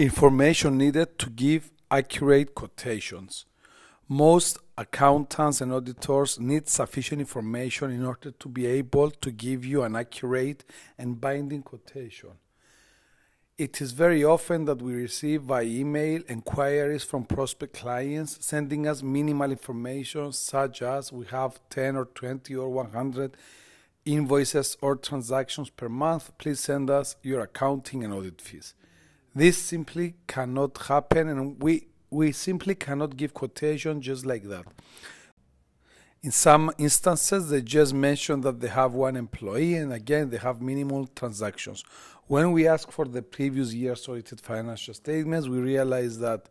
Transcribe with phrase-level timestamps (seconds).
[0.00, 3.44] Information needed to give accurate quotations.
[4.08, 9.82] Most accountants and auditors need sufficient information in order to be able to give you
[9.82, 10.64] an accurate
[10.96, 12.30] and binding quotation.
[13.58, 19.02] It is very often that we receive by email inquiries from prospect clients sending us
[19.02, 23.36] minimal information such as we have 10 or 20 or 100
[24.06, 26.30] invoices or transactions per month.
[26.38, 28.72] Please send us your accounting and audit fees.
[29.34, 34.64] This simply cannot happen, and we, we simply cannot give quotation just like that.
[36.22, 40.60] In some instances, they just mention that they have one employee, and again, they have
[40.60, 41.84] minimal transactions.
[42.26, 46.48] When we ask for the previous year's audited financial statements, we realize that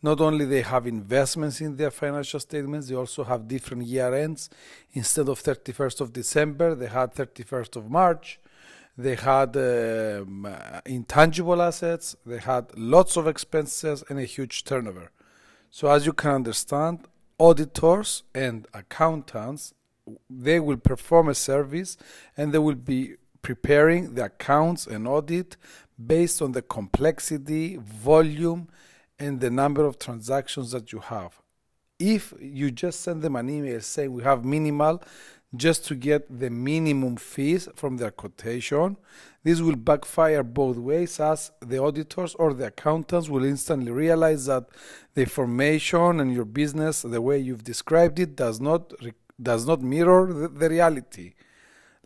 [0.00, 4.48] not only they have investments in their financial statements, they also have different year ends.
[4.94, 8.40] Instead of 31st of December, they had 31st of March
[9.02, 10.46] they had um,
[10.86, 15.10] intangible assets, they had lots of expenses, and a huge turnover.
[15.70, 17.08] So, as you can understand,
[17.38, 19.74] auditors and accountants
[20.28, 21.96] they will perform a service
[22.36, 25.56] and they will be preparing the accounts and audit
[26.04, 28.68] based on the complexity, volume,
[29.18, 31.40] and the number of transactions that you have.
[31.98, 35.02] If you just send them an email saying we have minimal,
[35.54, 38.96] just to get the minimum fees from their quotation.
[39.44, 44.66] This will backfire both ways as the auditors or the accountants will instantly realize that
[45.14, 48.92] the information and your business, the way you've described it, does not,
[49.40, 51.34] does not mirror the, the reality.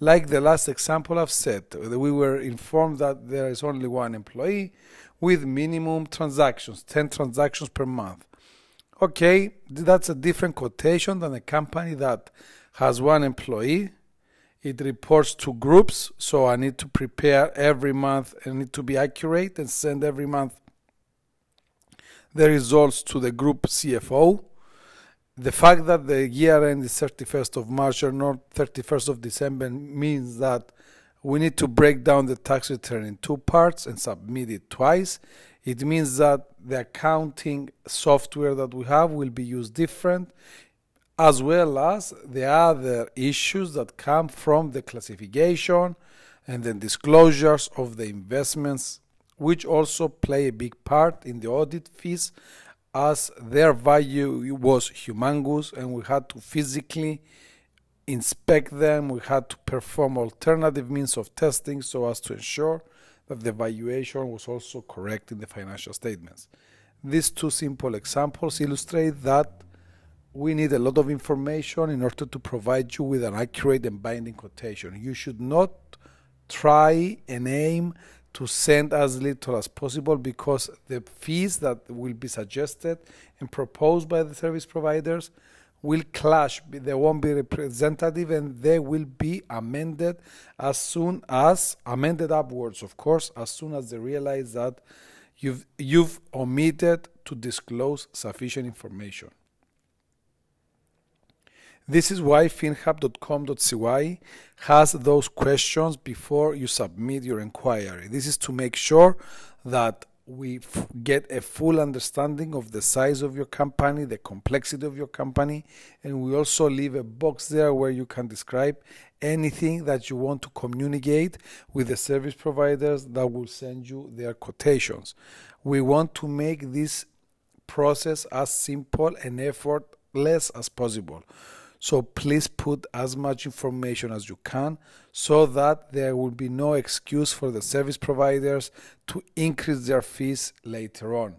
[0.00, 4.72] Like the last example I've said, we were informed that there is only one employee
[5.20, 8.26] with minimum transactions, 10 transactions per month.
[9.00, 12.30] Okay, that's a different quotation than a company that
[12.76, 13.90] has one employee.
[14.62, 18.96] It reports to groups, so I need to prepare every month and need to be
[18.98, 20.54] accurate and send every month
[22.34, 24.44] the results to the group CFO.
[25.38, 29.70] The fact that the year end is 31st of March or not 31st of December
[29.70, 30.70] means that
[31.22, 35.18] we need to break down the tax return in two parts and submit it twice.
[35.64, 40.30] It means that the accounting software that we have will be used different
[41.18, 45.96] as well as the other issues that come from the classification
[46.46, 49.00] and the disclosures of the investments,
[49.36, 52.32] which also play a big part in the audit fees,
[52.94, 57.20] as their value was humongous and we had to physically
[58.06, 62.82] inspect them, we had to perform alternative means of testing so as to ensure
[63.26, 66.48] that the valuation was also correct in the financial statements.
[67.02, 69.65] These two simple examples illustrate that
[70.36, 74.02] we need a lot of information in order to provide you with an accurate and
[74.02, 75.00] binding quotation.
[75.02, 75.70] You should not
[76.48, 77.94] try and aim
[78.34, 82.98] to send as little as possible because the fees that will be suggested
[83.40, 85.30] and proposed by the service providers
[85.80, 86.60] will clash.
[86.68, 90.18] They won't be representative and they will be amended
[90.58, 94.80] as soon as, amended upwards, of course, as soon as they realize that
[95.38, 99.30] you've, you've omitted to disclose sufficient information.
[101.88, 104.18] This is why finhub.com.cy
[104.56, 108.08] has those questions before you submit your inquiry.
[108.08, 109.16] This is to make sure
[109.64, 114.84] that we f- get a full understanding of the size of your company, the complexity
[114.84, 115.64] of your company,
[116.02, 118.76] and we also leave a box there where you can describe
[119.22, 121.38] anything that you want to communicate
[121.72, 125.14] with the service providers that will send you their quotations.
[125.62, 127.06] We want to make this
[127.68, 131.22] process as simple and effortless as possible.
[131.78, 134.78] So please put as much information as you can
[135.12, 138.70] so that there will be no excuse for the service providers
[139.08, 141.36] to increase their fees later on.